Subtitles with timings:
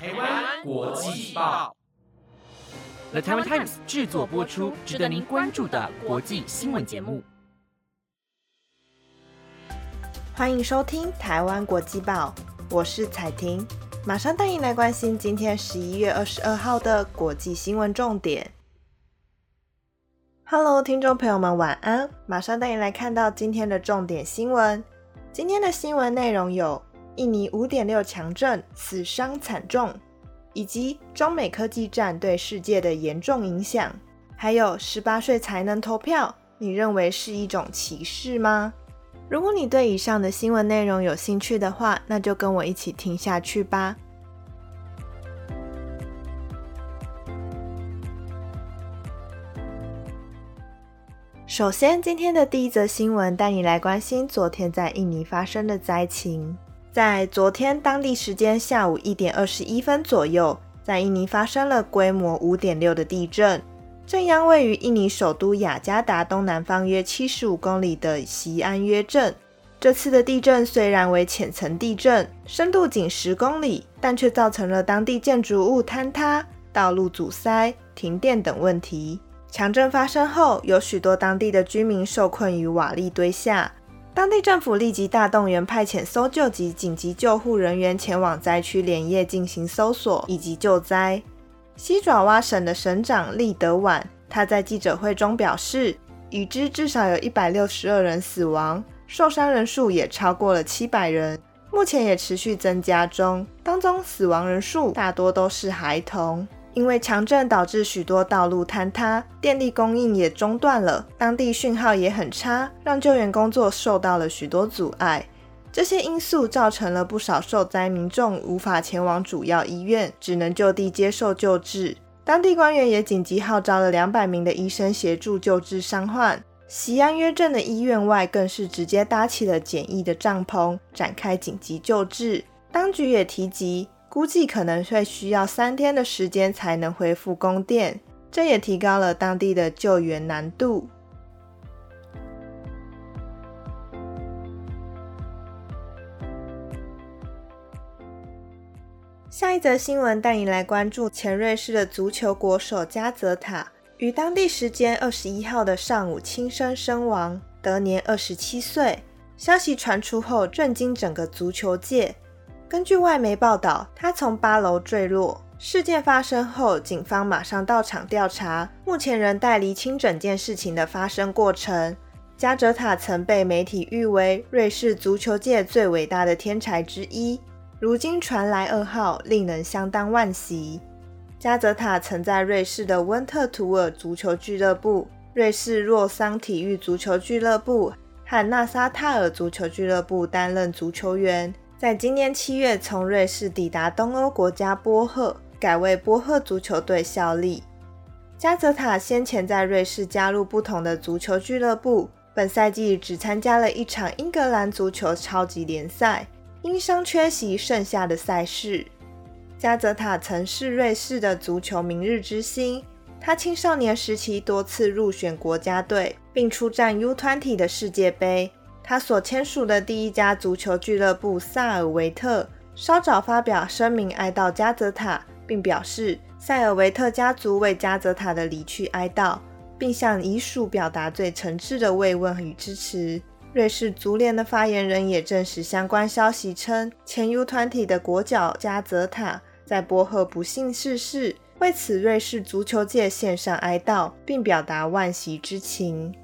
[0.00, 1.74] 台湾国际报
[3.10, 7.20] ，The Taiwan Times 制作播出，值得您关注的国际新闻节目。
[10.36, 12.32] 欢迎收听台湾国际报，
[12.70, 13.66] 我是彩婷，
[14.06, 18.52] 马上带您来关心今天十一月二十二号的国际新闻重点。
[20.44, 22.08] Hello，听众朋友们，晚安！
[22.24, 24.84] 马上带你来看到今天的重点新闻。
[25.32, 26.80] 今天的新闻内容有：
[27.18, 29.92] 印尼五点六强震死伤惨重，
[30.52, 33.92] 以及中美科技战对世界的严重影响，
[34.36, 38.72] 还有十八岁才能投票，你认为是一种歧视吗？
[39.28, 43.96] 如果你对以上的新闻内容有兴趣的话，那就跟我一起听下去吧。
[51.48, 56.56] 首先，今天的第一则新闻带你来关心昨天在印尼发生的灾情。
[56.98, 63.62] 在昨天当地时间下午一点二十一分左右，在印尼发生了规模五点六的地震，
[64.04, 69.32] 震央位于印尼首都雅加达东南方约七十五公里的西安约镇。
[69.78, 79.20] 这次的地震虽然为浅层地震，深度仅十公里，但却造成了当地建筑物坍塌、道路阻塞、停电等问题。
[79.48, 83.70] 强震发生后，有许多当地的居民受困于瓦砾堆下。
[84.18, 91.22] 当地政府立即大动员，派遣搜救及紧急救护人员前往灾区连夜进行搜索以及救灾。
[91.76, 95.96] 西爪哇省的省长利德晚他在记者会中表示，
[96.30, 101.38] 已知至少有一百六十二人死亡，受伤人数也超过了七百人，
[101.70, 106.44] 目前也持续增加中，当中死亡人数大多都是孩童。
[106.78, 115.26] 因为强震导致许多道路坍塌，电力供应也中断了，当地讯号也很差，让救援工作受到了许多阻碍。
[115.72, 121.96] 这些因素造成了不少受灾民众无法前往主要医院，只能就地接受救治。
[122.24, 126.40] 当地官员也紧急号召了两百名的医生协助救治伤患。
[126.68, 132.44] 西安约镇的医院外更是直接搭起了简易的帐篷，展开紧急救治。
[132.70, 133.88] 当局也提及。
[134.08, 140.88] 估计可能会需要三天的时间才能恢复供电，这也提高了当地的救援难度。
[149.30, 159.00] 下一则新闻带你来关注前瑞士的足球国手加泽塔，于当地时间二十一号的上午轻生身亡，得年二十七岁。
[159.36, 162.16] 消息传出后，震惊整个足球界。
[162.68, 165.42] 根据外媒报道，他从八楼坠落。
[165.58, 171.96] 事件发生后，警方马上到场调查，目前仍待厘清整件事情的发生过程。
[172.36, 177.40] 加泽塔曾被媒体誉为瑞士足球界最伟大的天才之一，
[177.80, 180.78] 如今传来噩耗，令人相当惋惜。
[181.38, 187.94] 加泽塔曾在瑞士的温特图尔足球俱乐部、瑞士洛桑体育足球俱乐部
[188.26, 191.52] 和纳沙塔尔足球俱乐部担任足球员。
[191.78, 197.62] 在今年七月，从瑞士抵达东欧国家波赫，改为波赫足球队效力。
[198.36, 206.26] 加泽塔先前在瑞士加入不同的足球俱乐部，本赛季只参加了一场英格兰足球超级联赛，
[206.62, 208.84] 因伤缺席剩下的赛事。
[209.56, 212.84] 加泽塔曾是瑞士的足球明日之星，
[213.20, 218.50] 他青少年时期多次入选国家队，并出战 U20 的世界杯。
[218.88, 229.38] 他所签署的第一家足球俱乐部萨尔维特稍早发表声明哀悼加泽塔，并表示塞尔维特家族为加泽塔的离去哀悼，
[229.76, 233.20] 并向遗属表达最诚挚的慰问与支持。
[233.52, 246.14] 瑞士足联的发言人也证实相关消息，称前 U 团体的国脚加泽塔在波赫不幸逝世，为此瑞士足球界献上哀悼，并表达惋惜之情。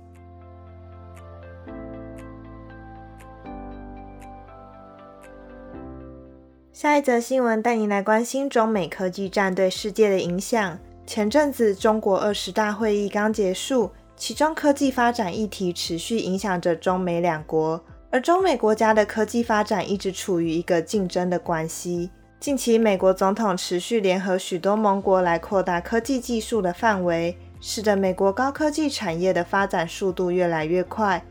[6.75, 10.77] 下一则新闻带您来关心中美科技战对世界的影响。
[11.07, 17.81] 前阵子中国二十大会议刚结束，其中科技发展议题持续影响着中美两国，
[18.11, 22.11] 而中美国家的科技发展一直处于一个竞争的关系。
[22.41, 31.25] 近期，美国总统持续联合许多盟国来扩大科技技术的范围，使得美国高科技产业的发展速度越来越快。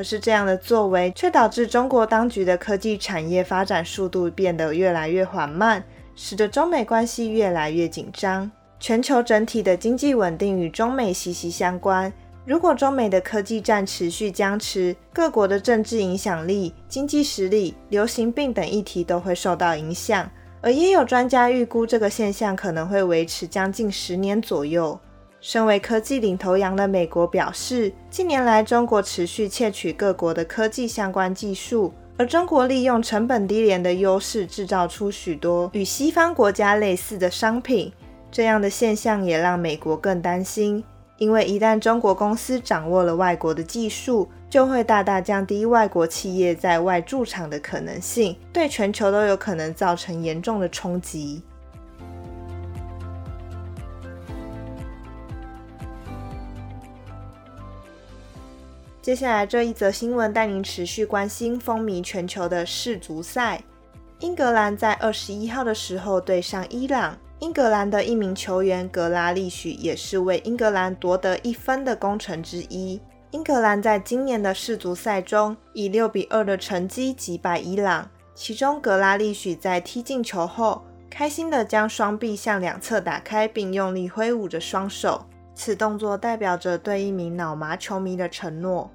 [0.00, 5.84] 可是，这样的作为却导致中国当局的科技产业发展速度变得越来越缓慢，
[6.16, 8.50] 使得中美关系越来越紧张。
[8.78, 12.10] 全球整体的经济稳定与中美息息相关。
[12.46, 20.26] 如果中美的科技战持续僵持，各国的政治影响力、经济实力、流行病等议题都会受到影响。
[20.62, 24.98] 而也有专家预估这个现象可能会维持将近十年左右。
[25.40, 37.90] 身为科技领头羊的美国表示，近年来中国持续窃取各国的科技相关技术，而中国利用成本低廉的优势制造出许多与西方国家类似的商品。
[38.30, 40.84] 这样的现象也让美国更担心，
[41.16, 51.42] 因为一旦中国公司掌握了外国的技术，就会大大降低外国企业在外驻场的可能性，对全球都有可能造成严重的冲击。
[59.02, 63.62] 接下来这一则新闻带您持续关心风靡全球的世足赛。
[64.18, 73.00] 英格兰在二十一号的时候对上伊朗，英格兰的一名球员格拉利许也是为英格兰夺得一分的功臣之一。
[73.30, 85.24] 英格兰在今年的世足赛中以六比二的成绩击败伊朗，其中格拉利许在踢进球后，开心地将双臂向两侧打开，并用力挥舞着双手。
[85.60, 88.90] 此动作代表着对一名脑麻球迷的承诺。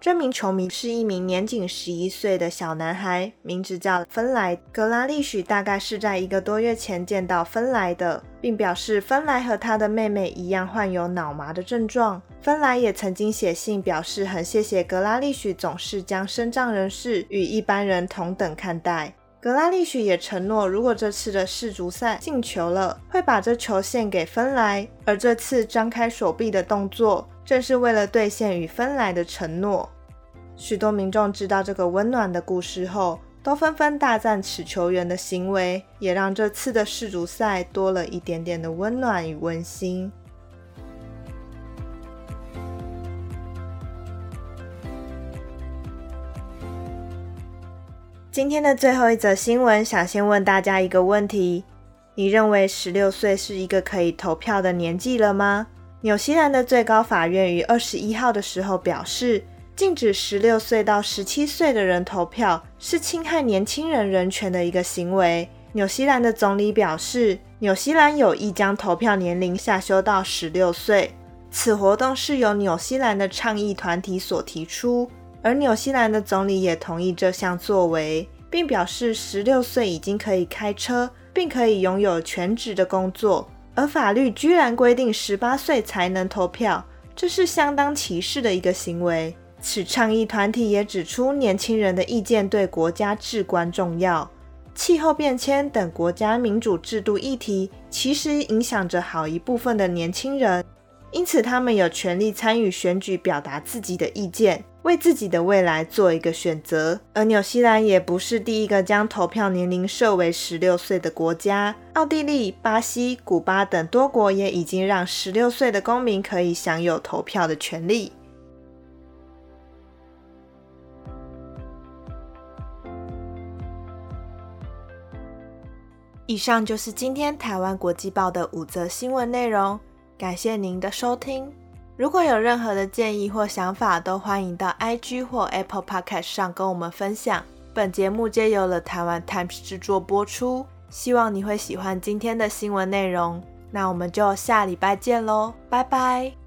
[0.00, 4.56] 这名球迷是一名年仅十一岁的小男孩，名字叫芬莱。
[4.72, 12.20] 格拉利许大概是在一个多月前见到芬莱的，并表示芬莱和他的妹妹一样患有脑麻的症状。
[12.42, 19.14] 芬莱也曾经写信表示很谢谢格拉利许总是将身障人士与一般人同等看待。
[19.46, 24.84] 格拉利许也承诺，如果这次的世足赛进球了，会把这球献给芬莱。
[25.04, 29.88] 而这次张开手臂的动作，正是为了兑现与芬莱的承诺。
[30.56, 40.10] 许多民众知道这个温暖的故事后，都纷纷大赞此球员的行为，也让这次的世足赛多了一点点的温暖与温馨。
[48.36, 51.64] 今天的最后一则新闻，想先问大家一个问题：
[52.14, 55.66] 你认为十六岁是一个可以投票的年纪了吗？
[56.02, 59.42] 纽西兰的最高法院于二十一号的时候表示，
[59.74, 65.48] 禁止十六岁到十七岁的人投票是侵害年轻人人权的一个行为。
[65.72, 71.10] 纽西兰的总理表示，纽西兰有意将投票年龄下修到十六岁。
[71.50, 75.10] 此活动是由纽西兰的倡议团体所提出。
[75.46, 83.48] 而纽西兰的总理也同意这项作为，并表示十六岁已经可以开车，并可以拥有全职的工作。
[83.76, 86.84] 而法律居然规定十八岁才能投票，
[87.14, 89.36] 这是相当歧视的一个行为。
[89.60, 94.28] 此倡议团体也指出，年轻人的意见对国家至关重要。
[94.74, 100.64] 气候变迁等国家民主制度议题，其实影响着好一部分的年轻人，
[101.12, 104.64] 因此他们有权利参与选举，表达自己的意见。
[104.86, 111.74] 为自己的未来做一个选择，而纽西兰也不是第一个将投票年龄设为十六岁的国家。
[111.94, 118.12] 奥地利、巴西、古巴等多国也已经让十六岁的公民可以享有投票的权利。
[126.26, 129.80] 以上就是今天台湾国际报的五则新闻内容，
[130.16, 131.52] 感谢您的收听。
[131.96, 137.42] 如果有任何的建议或想法，都欢迎到 IG 或 Apple Podcast 上跟我们分享。
[137.72, 143.42] 本节目皆由了台湾 Times 制作播出，希望你会喜欢今天的新闻内容。
[143.70, 146.45] 那我们就下礼拜见喽，拜拜。